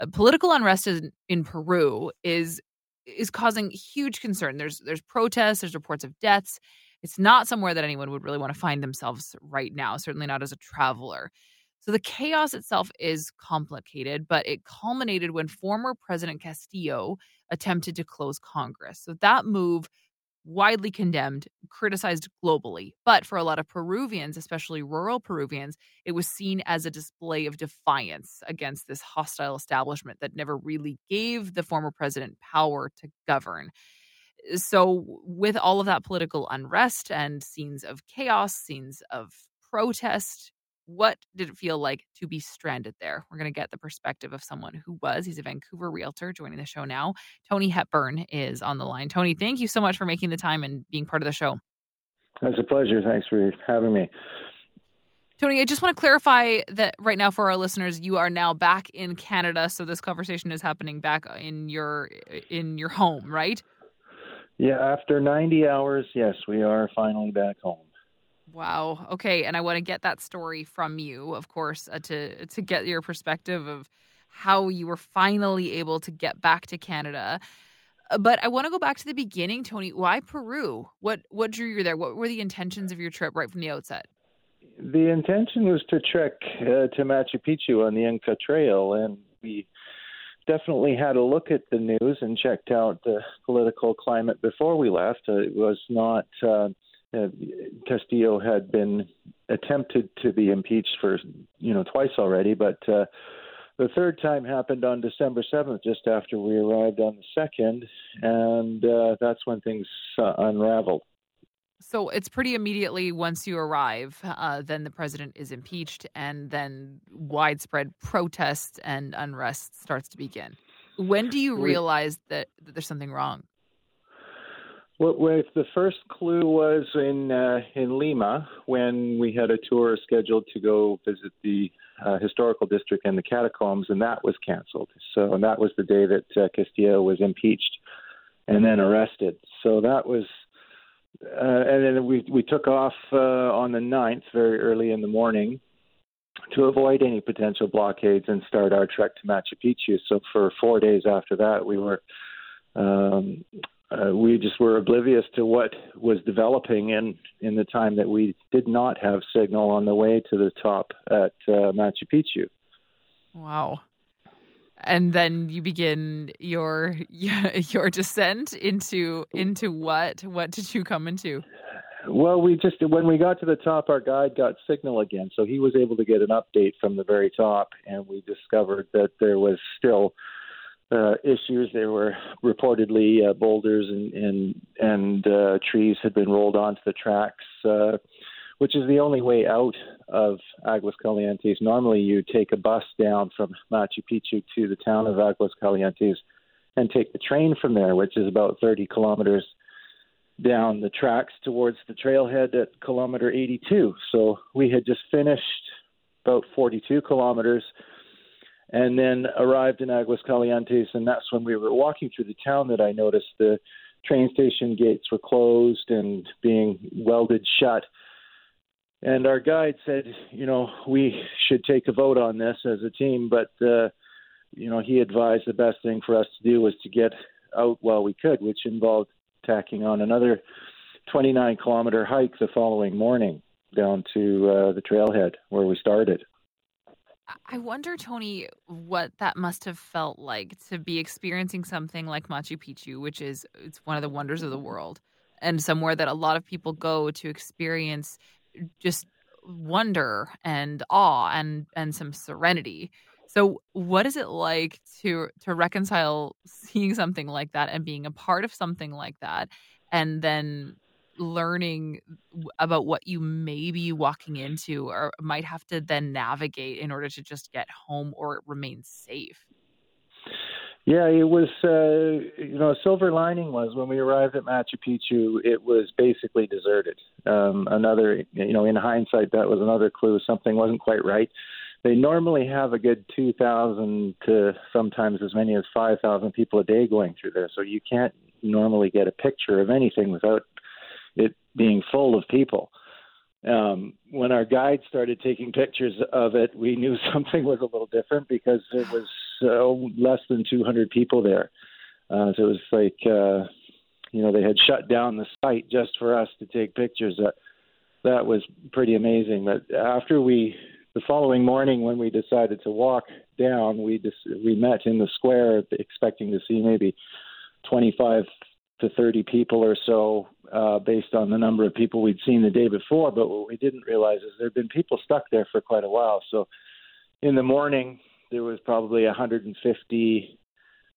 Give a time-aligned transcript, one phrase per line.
[0.00, 2.60] Uh, political unrest in, in Peru is
[3.06, 4.56] is causing huge concern.
[4.56, 6.58] There's there's protests, there's reports of deaths.
[7.02, 10.42] It's not somewhere that anyone would really want to find themselves right now, certainly not
[10.42, 11.30] as a traveler.
[11.80, 17.16] So the chaos itself is complicated, but it culminated when former President Castillo
[17.50, 19.00] attempted to close Congress.
[19.02, 19.88] So that move
[20.44, 22.92] widely condemned, criticized globally.
[23.04, 27.46] But for a lot of Peruvians, especially rural Peruvians, it was seen as a display
[27.46, 33.08] of defiance against this hostile establishment that never really gave the former president power to
[33.26, 33.70] govern.
[34.52, 39.30] Uh, so, with all of that political unrest and scenes of chaos, scenes of
[39.70, 40.52] protest,
[40.94, 43.24] what did it feel like to be stranded there?
[43.30, 45.24] We're going to get the perspective of someone who was.
[45.24, 47.14] He's a Vancouver realtor joining the show now.
[47.48, 49.08] Tony Hepburn is on the line.
[49.08, 51.58] Tony, thank you so much for making the time and being part of the show.
[52.42, 53.02] It's a pleasure.
[53.02, 54.08] Thanks for having me.
[55.38, 58.52] Tony, I just want to clarify that right now for our listeners, you are now
[58.52, 62.90] back in Canada, so this conversation is happening back uh, in your uh, in your
[62.90, 63.62] home, right?
[64.58, 67.86] Yeah, after 90 hours, yes, we are finally back home.
[68.52, 69.06] Wow.
[69.12, 72.62] Okay, and I want to get that story from you, of course, uh, to to
[72.62, 73.88] get your perspective of
[74.28, 77.40] how you were finally able to get back to Canada.
[78.10, 79.92] Uh, but I want to go back to the beginning, Tony.
[79.92, 80.88] Why Peru?
[81.00, 81.96] What what drew you there?
[81.96, 84.06] What were the intentions of your trip right from the outset?
[84.78, 89.66] The intention was to trek uh, to Machu Picchu on the Inca Trail, and we
[90.46, 94.90] definitely had a look at the news and checked out the political climate before we
[94.90, 95.20] left.
[95.28, 96.26] Uh, it was not.
[96.42, 96.70] Uh,
[97.16, 97.28] uh,
[97.86, 99.06] Castillo had been
[99.48, 101.18] attempted to be impeached for
[101.58, 103.04] you know twice already, but uh,
[103.78, 107.84] the third time happened on December seventh, just after we arrived on the second,
[108.22, 109.86] and uh, that's when things
[110.18, 111.02] uh, unraveled.
[111.80, 117.00] So it's pretty immediately once you arrive, uh, then the president is impeached, and then
[117.10, 120.56] widespread protests and unrest starts to begin.
[120.98, 123.44] When do you realize that, that there's something wrong?
[125.00, 125.14] Well,
[125.54, 130.60] the first clue was in uh, in Lima when we had a tour scheduled to
[130.60, 131.72] go visit the
[132.04, 134.90] uh, historical district and the catacombs, and that was canceled.
[135.14, 137.78] So, and that was the day that uh, Castillo was impeached
[138.46, 139.36] and then arrested.
[139.62, 140.24] So that was,
[141.24, 145.08] uh, and then we we took off uh, on the 9th, very early in the
[145.08, 145.60] morning,
[146.56, 149.96] to avoid any potential blockades and start our trek to Machu Picchu.
[150.10, 152.02] So for four days after that, we were
[152.76, 153.46] um,
[153.90, 158.36] uh, we just were oblivious to what was developing in in the time that we
[158.52, 162.46] did not have signal on the way to the top at uh, Machu Picchu.
[163.34, 163.80] Wow.
[164.82, 170.22] And then you begin your your descent into into what?
[170.22, 171.42] What did you come into?
[172.08, 175.44] Well, we just when we got to the top, our guide got signal again, so
[175.44, 179.10] he was able to get an update from the very top, and we discovered that
[179.20, 180.14] there was still
[180.90, 181.70] uh, issues.
[181.72, 182.14] There were
[182.44, 187.98] reportedly uh, boulders and and, and uh, trees had been rolled onto the tracks, uh,
[188.58, 189.74] which is the only way out
[190.08, 191.56] of Aguas Calientes.
[191.60, 196.16] Normally, you take a bus down from Machu Picchu to the town of Aguas Calientes
[196.76, 199.44] and take the train from there, which is about 30 kilometers
[200.42, 203.94] down the tracks towards the trailhead at kilometer 82.
[204.12, 205.42] So we had just finished
[206.24, 207.62] about 42 kilometers
[208.72, 212.68] and then arrived in Aguas Calientes, and that's when we were walking through the town
[212.68, 213.58] that I noticed the
[214.04, 217.84] train station gates were closed and being welded shut.
[219.02, 222.90] And our guide said, you know, we should take a vote on this as a
[222.90, 223.88] team, but uh,
[224.54, 227.12] you know, he advised the best thing for us to do was to get
[227.56, 229.10] out while we could, which involved
[229.44, 230.40] tacking on another
[231.10, 233.42] 29 kilometer hike the following morning
[233.74, 236.24] down to uh, the trailhead where we started.
[237.46, 242.56] I wonder, Tony, what that must have felt like to be experiencing something like Machu
[242.56, 244.66] Picchu, which is it's one of the wonders of the mm-hmm.
[244.66, 245.00] world,
[245.40, 248.18] and somewhere that a lot of people go to experience
[248.78, 249.06] just
[249.44, 252.90] wonder and awe and and some serenity.
[253.26, 258.10] So, what is it like to to reconcile seeing something like that and being a
[258.10, 259.48] part of something like that,
[259.92, 260.76] and then
[261.20, 262.00] learning
[262.58, 267.08] about what you may be walking into or might have to then navigate in order
[267.08, 269.46] to just get home or remain safe?
[270.86, 274.76] Yeah, it was, uh, you know, a silver lining was when we arrived at Machu
[274.84, 276.98] Picchu, it was basically deserted.
[277.26, 280.18] Um, another, you know, in hindsight, that was another clue.
[280.26, 281.30] Something wasn't quite right.
[281.84, 286.86] They normally have a good 2,000 to sometimes as many as 5,000 people a day
[286.86, 287.48] going through there.
[287.54, 290.42] So you can't normally get a picture of anything without
[291.16, 292.70] it being full of people.
[293.48, 297.88] Um, when our guide started taking pictures of it, we knew something was a little
[297.90, 299.08] different because it was
[299.42, 301.50] uh, less than 200 people there.
[302.10, 303.46] Uh, so it was like, uh,
[304.12, 307.14] you know, they had shut down the site just for us to take pictures.
[307.18, 307.34] That
[308.02, 308.42] that was
[308.72, 309.44] pretty amazing.
[309.44, 310.56] But after we,
[310.94, 313.04] the following morning when we decided to walk
[313.38, 316.94] down, we just we met in the square, expecting to see maybe
[317.68, 318.24] 25
[318.80, 322.50] to 30 people or so, uh, based on the number of people we'd seen the
[322.50, 323.10] day before.
[323.12, 325.88] But what we didn't realize is there had been people stuck there for quite a
[325.88, 326.22] while.
[326.30, 326.48] So
[327.22, 328.00] in the morning,
[328.30, 330.38] there was probably 150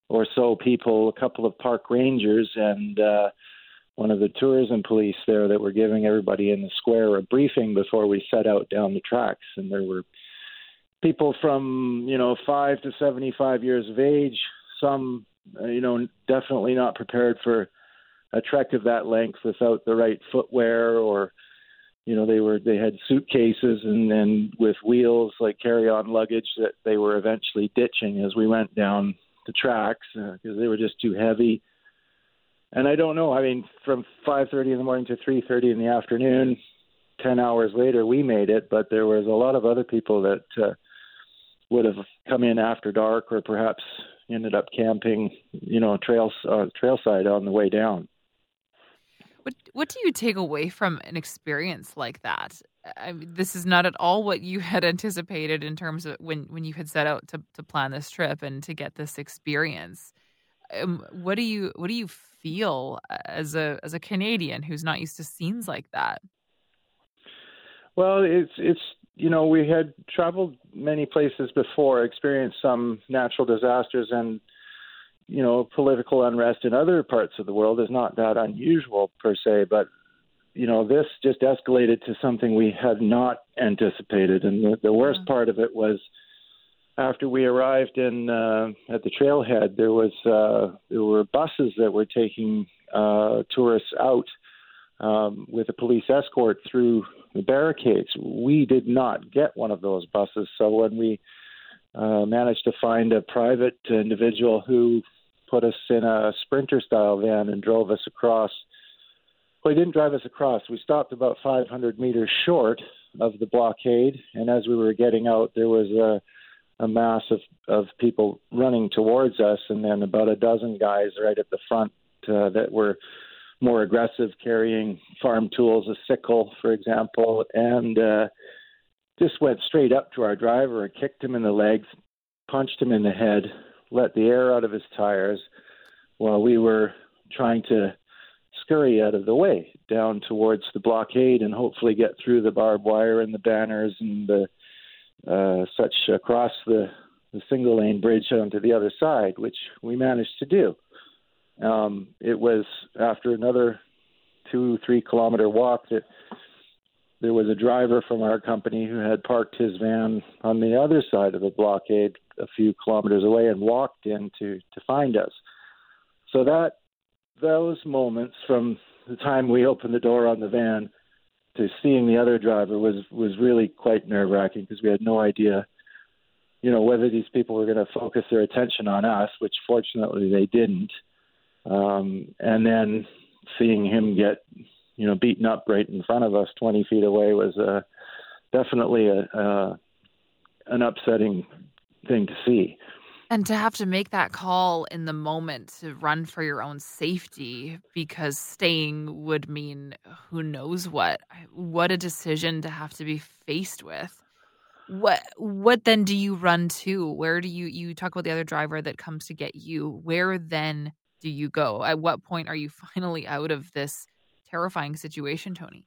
[0.10, 3.30] or so people, a couple of park rangers, and uh,
[3.96, 7.74] one of the tourism police there that were giving everybody in the square a briefing
[7.74, 9.46] before we set out down the tracks.
[9.58, 10.04] And there were
[11.02, 14.38] people from, you know, five to 75 years of age,
[14.80, 15.26] some,
[15.60, 17.70] uh, you know, definitely not prepared for
[18.34, 21.32] a trek of that length without the right footwear or
[22.06, 26.48] you know they were they had suitcases and then with wheels like carry on luggage
[26.58, 29.16] that they were eventually ditching as we went down
[29.46, 31.62] the tracks because uh, they were just too heavy.
[32.74, 35.88] And i don't know i mean from 5:30 in the morning to 3:30 in the
[35.88, 36.58] afternoon
[37.22, 40.44] 10 hours later we made it but there was a lot of other people that
[40.62, 40.74] uh,
[41.70, 43.84] would have come in after dark or perhaps
[44.30, 48.08] ended up camping you know trail uh, trailside on the way down
[49.44, 52.62] what What do you take away from an experience like that?
[52.98, 56.44] I mean, this is not at all what you had anticipated in terms of when
[56.46, 60.14] when you had set out to to plan this trip and to get this experience.
[60.74, 65.00] Um, what do you What do you feel as a as a Canadian who's not
[65.00, 66.22] used to scenes like that?
[67.96, 68.82] Well, it's it's
[69.16, 74.40] you know we had traveled many places before, experienced some natural disasters, and
[75.28, 79.36] you know, political unrest in other parts of the world is not that unusual per
[79.36, 79.88] se, but
[80.54, 85.20] you know, this just escalated to something we had not anticipated, and the, the worst
[85.26, 86.00] part of it was
[86.98, 91.92] after we arrived in uh, at the trailhead, there was uh, there were buses that
[91.92, 94.26] were taking uh, tourists out
[95.00, 97.04] um, with a police escort through
[97.34, 98.10] the barricades.
[98.22, 101.20] We did not get one of those buses, so when we
[101.96, 105.02] uh, managed to find a private individual who
[105.50, 108.52] put us in a sprinter style van and drove us across.
[109.64, 110.64] Well, he didn't drive us across.
[110.70, 112.82] We stopped about 500 meters short
[113.22, 117.40] of the blockade, and as we were getting out, there was a, a mass of,
[117.68, 121.92] of people running towards us, and then about a dozen guys right at the front
[122.28, 122.98] uh, that were
[123.62, 128.28] more aggressive, carrying farm tools, a sickle, for example, and uh,
[129.20, 131.86] just went straight up to our driver and kicked him in the legs,
[132.50, 133.44] punched him in the head,
[133.92, 135.40] let the air out of his tires
[136.18, 136.94] while we were
[137.32, 137.94] trying to
[138.62, 142.84] scurry out of the way down towards the blockade and hopefully get through the barbed
[142.84, 144.48] wire and the banners and the
[145.28, 146.88] uh, such across the,
[147.34, 150.76] the single lane bridge onto the other side, which we managed to do.
[151.66, 152.66] Um, it was
[153.00, 153.80] after another
[154.52, 156.04] two, three kilometer walk that
[157.24, 161.02] there was a driver from our company who had parked his van on the other
[161.10, 165.32] side of the blockade a few kilometers away and walked in to, to find us.
[166.34, 166.74] So that
[167.42, 168.78] those moments from
[169.08, 170.90] the time we opened the door on the van
[171.56, 175.22] to seeing the other driver was was really quite nerve wracking because we had no
[175.22, 175.66] idea,
[176.62, 180.30] you know, whether these people were going to focus their attention on us, which fortunately
[180.30, 180.92] they didn't.
[181.66, 183.08] Um, and then
[183.58, 184.44] seeing him get
[184.96, 187.82] you know, beaten up right in front of us, 20 feet away, was uh,
[188.52, 189.76] definitely a, uh,
[190.68, 191.46] an upsetting
[192.08, 192.78] thing to see.
[193.30, 196.80] And to have to make that call in the moment to run for your own
[196.80, 199.96] safety because staying would mean
[200.30, 201.22] who knows what.
[201.52, 204.16] What a decision to have to be faced with.
[204.88, 207.10] What what then do you run to?
[207.12, 210.02] Where do you you talk about the other driver that comes to get you?
[210.04, 211.84] Where then do you go?
[211.84, 214.06] At what point are you finally out of this
[214.54, 215.84] terrifying situation, Tony?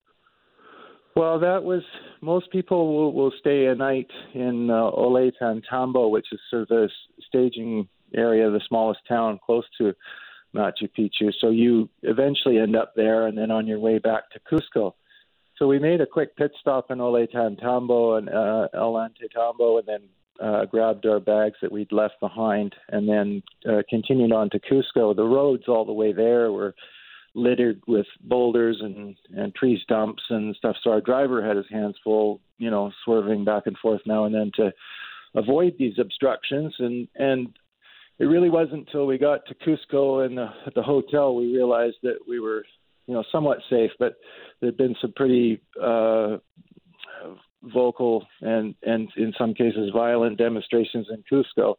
[1.15, 1.83] Well, that was
[2.21, 6.89] most people will, will stay a night in uh, Ollantaytambo, which is sort of the
[7.29, 9.95] staging area, the smallest town close to
[10.55, 11.33] Machu Picchu.
[11.41, 14.93] So you eventually end up there, and then on your way back to Cusco.
[15.59, 20.03] So we made a quick pit stop in Ollantaytambo and uh, Ollantaytambo, and then
[20.47, 25.17] uh, grabbed our bags that we'd left behind, and then uh, continued on to Cusco.
[25.17, 26.75] The roads all the way there were
[27.37, 30.77] littered with boulders and and tree stumps and stuff.
[30.83, 34.35] So our driver had his hands full, you know, swerving back and forth now and
[34.35, 34.73] then to
[35.35, 36.75] avoid these obstructions.
[36.79, 37.49] And and
[38.19, 42.19] it really wasn't until we got to Cusco and the, the hotel we realized that
[42.27, 42.65] we were,
[43.07, 43.91] you know, somewhat safe.
[43.99, 44.15] But
[44.61, 46.39] there'd been some pretty uh,
[47.63, 51.75] vocal and and in some cases violent demonstrations in Cusco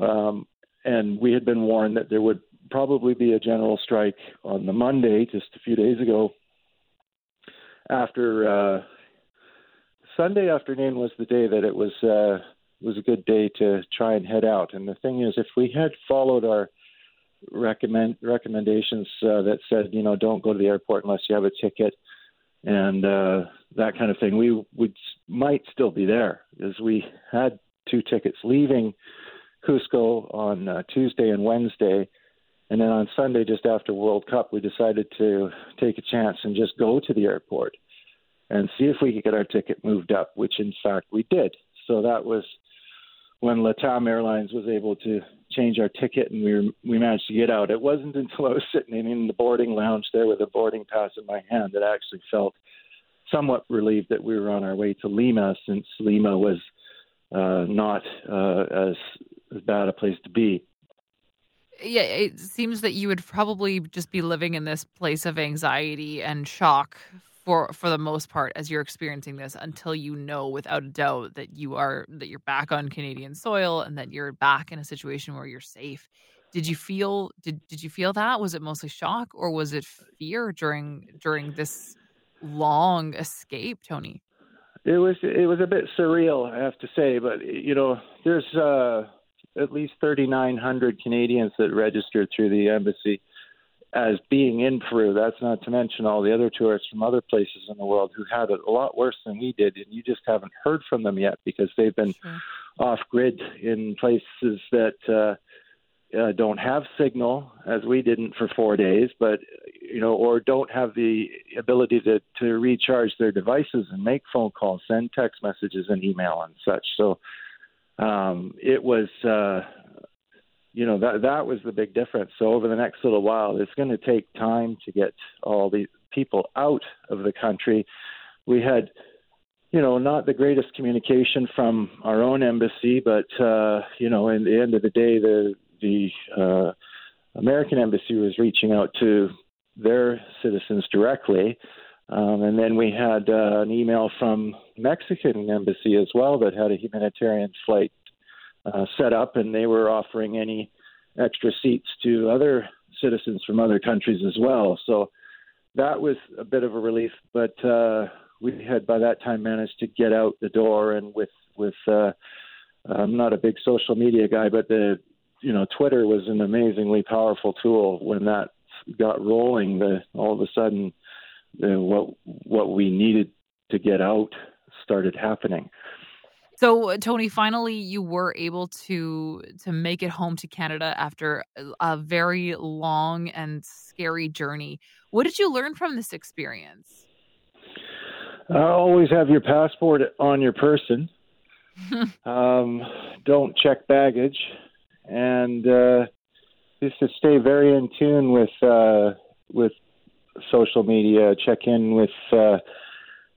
[0.00, 0.46] Um,
[0.84, 4.72] and we had been warned that there would probably be a general strike on the
[4.72, 6.30] Monday, just a few days ago.
[7.90, 8.82] After uh,
[10.16, 12.44] Sunday afternoon was the day that it was uh,
[12.80, 14.74] was a good day to try and head out.
[14.74, 16.70] And the thing is, if we had followed our
[17.50, 21.44] recommend recommendations uh, that said, you know, don't go to the airport unless you have
[21.44, 21.94] a ticket
[22.64, 23.44] and uh,
[23.76, 24.94] that kind of thing, we would
[25.28, 27.58] might still be there, as we had
[27.90, 28.92] two tickets leaving
[29.66, 32.08] Cusco on uh, Tuesday and Wednesday.
[32.70, 35.50] And then on Sunday, just after World Cup, we decided to
[35.80, 37.76] take a chance and just go to the airport
[38.48, 41.54] and see if we could get our ticket moved up, which in fact we did.
[41.86, 42.44] So that was
[43.40, 47.34] when Latam Airlines was able to change our ticket and we were, we managed to
[47.34, 47.70] get out.
[47.70, 51.10] It wasn't until I was sitting in the boarding lounge there with a boarding pass
[51.18, 52.54] in my hand that I actually felt
[53.32, 56.58] somewhat relieved that we were on our way to Lima, since Lima was
[57.32, 58.96] uh, not uh, as
[59.54, 60.64] as bad a place to be.
[61.82, 66.22] Yeah, it seems that you would probably just be living in this place of anxiety
[66.22, 66.98] and shock
[67.44, 71.34] for for the most part as you're experiencing this until you know without a doubt
[71.34, 74.84] that you are that you're back on Canadian soil and that you're back in a
[74.84, 76.08] situation where you're safe.
[76.52, 78.40] Did you feel did did you feel that?
[78.40, 81.96] Was it mostly shock or was it fear during during this
[82.42, 84.22] long escape, Tony?
[84.84, 88.46] It was it was a bit surreal, I have to say, but you know, there's
[88.54, 89.06] uh
[89.60, 93.20] at least 3,900 Canadians that registered through the embassy
[93.92, 95.12] as being in Peru.
[95.12, 98.24] That's not to mention all the other tourists from other places in the world who
[98.30, 101.18] had it a lot worse than we did, and you just haven't heard from them
[101.18, 102.40] yet because they've been sure.
[102.78, 105.34] off grid in places that uh,
[106.16, 109.40] uh, don't have signal, as we didn't for four days, but
[109.80, 114.50] you know, or don't have the ability to to recharge their devices and make phone
[114.50, 116.86] calls, send text messages, and email and such.
[116.96, 117.18] So
[118.00, 119.08] um, it was.
[119.24, 119.68] Uh,
[120.72, 122.30] you know that that was the big difference.
[122.38, 125.88] So over the next little while, it's going to take time to get all these
[126.12, 127.86] people out of the country.
[128.46, 128.90] We had,
[129.72, 134.44] you know, not the greatest communication from our own embassy, but uh, you know, in
[134.44, 136.72] the end of the day, the the uh,
[137.38, 139.30] American embassy was reaching out to
[139.76, 141.58] their citizens directly.
[142.10, 146.72] Um, and then we had uh, an email from Mexican embassy as well that had
[146.72, 147.92] a humanitarian flight
[148.66, 150.70] uh, set up, and they were offering any
[151.18, 152.68] extra seats to other
[153.02, 154.78] citizens from other countries as well.
[154.86, 155.10] So
[155.76, 158.08] that was a bit of a relief, but uh,
[158.40, 162.12] we had by that time managed to get out the door, and with with uh,
[162.86, 164.98] I'm not a big social media guy, but the
[165.42, 168.48] you know Twitter was an amazingly powerful tool when that
[168.98, 169.78] got rolling.
[169.78, 170.92] The all of a sudden,
[171.58, 173.30] what what we needed
[173.70, 174.30] to get out
[174.82, 175.70] started happening.
[176.56, 181.42] So, Tony, finally, you were able to to make it home to Canada after
[181.80, 184.78] a very long and scary journey.
[185.10, 187.06] What did you learn from this experience?
[188.52, 191.08] Uh, always have your passport on your person.
[192.26, 192.82] um,
[193.24, 194.36] don't check baggage,
[195.06, 196.06] and uh,
[196.82, 199.12] just to stay very in tune with uh,
[199.50, 199.72] with
[200.50, 201.34] social media.
[201.44, 202.58] Check in with uh,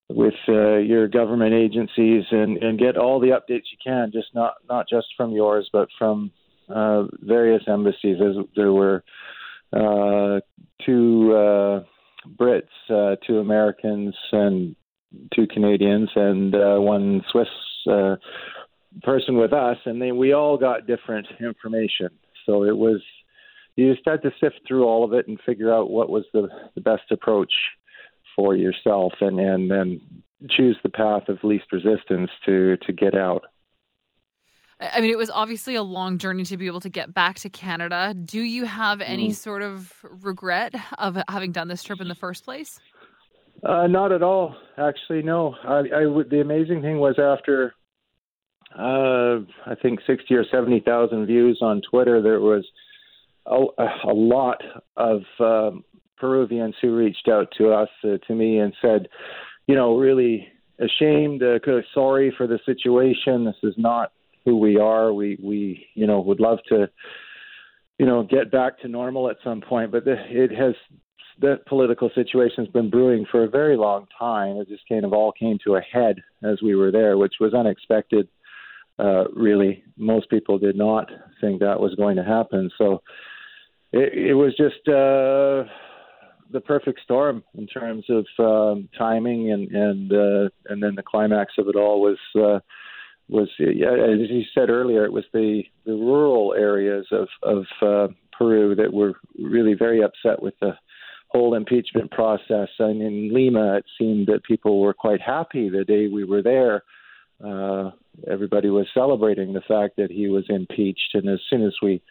[0.09, 4.55] with uh, your government agencies and, and get all the updates you can, just not
[4.69, 6.31] not just from yours, but from
[6.69, 8.17] uh, various embassies.
[8.21, 9.03] As there were
[9.71, 10.39] uh,
[10.85, 11.83] two uh,
[12.37, 14.75] Brits, uh, two Americans, and
[15.35, 17.47] two Canadians, and uh, one Swiss
[17.89, 18.15] uh,
[19.01, 22.09] person with us, and they we all got different information.
[22.45, 23.01] So it was
[23.75, 26.47] you just had to sift through all of it and figure out what was the,
[26.75, 27.53] the best approach
[28.35, 30.01] for yourself and and then
[30.49, 33.43] choose the path of least resistance to to get out.
[34.79, 37.49] I mean, it was obviously a long journey to be able to get back to
[37.49, 38.13] Canada.
[38.13, 39.35] Do you have any mm.
[39.35, 42.79] sort of regret of having done this trip in the first place?
[43.63, 45.21] Uh, not at all, actually.
[45.21, 47.73] No, I, I w- the amazing thing was after
[48.77, 52.65] uh, I think sixty or seventy thousand views on Twitter, there was
[53.45, 54.61] a, a lot
[54.97, 55.83] of um,
[56.17, 59.07] Peruvians who reached out to us, uh, to me, and said,
[59.67, 60.47] you know, really
[60.79, 61.59] ashamed, uh,
[61.93, 63.45] sorry for the situation.
[63.45, 64.11] This is not
[64.45, 65.13] who we are.
[65.13, 66.89] We, we, you know, would love to,
[67.97, 70.75] you know, get back to normal at some point, but the, it has
[71.39, 74.57] the political situation has been brewing for a very long time.
[74.57, 77.53] It just kind of all came to a head as we were there, which was
[77.53, 78.27] unexpected.
[78.99, 81.09] Uh, really, most people did not
[81.41, 82.69] think that was going to happen.
[82.77, 83.01] So
[83.93, 85.69] it, it was just uh,
[86.51, 91.53] the perfect storm in terms of um, timing and and uh, and then the climax
[91.57, 92.59] of it all was uh,
[93.29, 98.07] was yeah, as you said earlier, it was the the rural areas of of uh,
[98.37, 100.73] Peru that were really very upset with the
[101.29, 102.69] whole impeachment process.
[102.79, 106.83] And in Lima, it seemed that people were quite happy the day we were there.
[107.43, 107.91] Uh,
[108.29, 112.01] everybody was celebrating the fact that he was impeached, and as soon as we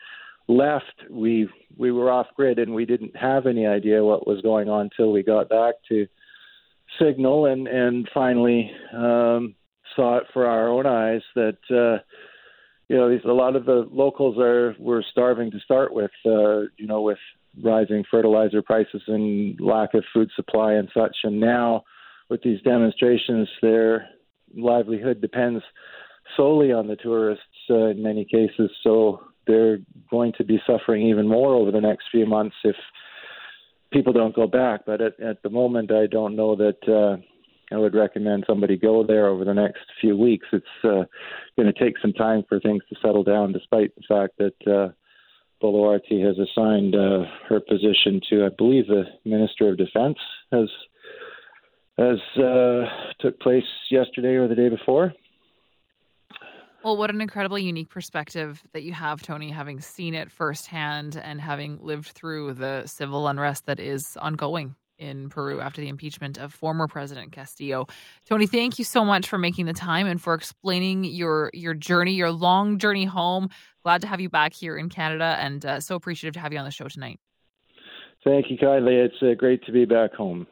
[0.49, 4.69] left, we we were off grid, and we didn't have any idea what was going
[4.69, 6.07] on until we got back to
[7.01, 9.55] Signal, and and finally um,
[9.97, 11.59] saw it for our own eyes that.
[11.71, 12.03] Uh,
[12.89, 16.11] you know, these, a lot of the locals are were starving to start with.
[16.27, 17.17] Uh, you know, with
[17.63, 21.85] rising fertilizer prices and lack of food supply and such, and now
[22.29, 24.09] with these demonstrations, their
[24.55, 25.63] livelihood depends
[26.37, 28.71] solely on the tourists uh, in many cases.
[28.83, 29.79] So they're
[30.11, 32.77] going to be suffering even more over the next few months if
[33.93, 34.83] people don't go back.
[34.87, 39.05] But at, at the moment, I don't know that uh, I would recommend somebody go
[39.07, 40.47] there over the next few weeks.
[40.53, 41.05] It's uh,
[41.57, 44.93] going to take some time for things to settle down, despite the fact that uh,
[45.63, 50.19] Boluarte has assigned uh, her position to, I believe, the Minister of Defense
[50.51, 50.69] has
[51.99, 52.85] as uh,
[53.21, 55.13] took place yesterday or the day before.
[56.85, 61.41] Well, what an incredibly unique perspective that you have, Tony, having seen it firsthand and
[61.41, 66.53] having lived through the civil unrest that is ongoing in Peru after the impeachment of
[66.53, 67.87] former President Castillo.
[68.29, 72.15] Tony, thank you so much for making the time and for explaining your your journey,
[72.15, 73.49] your long journey home.
[73.85, 76.59] Glad to have you back here in Canada, and uh, so appreciative to have you
[76.59, 77.21] on the show tonight.
[78.25, 78.97] Thank you kindly.
[78.97, 80.47] It's uh, great to be back home.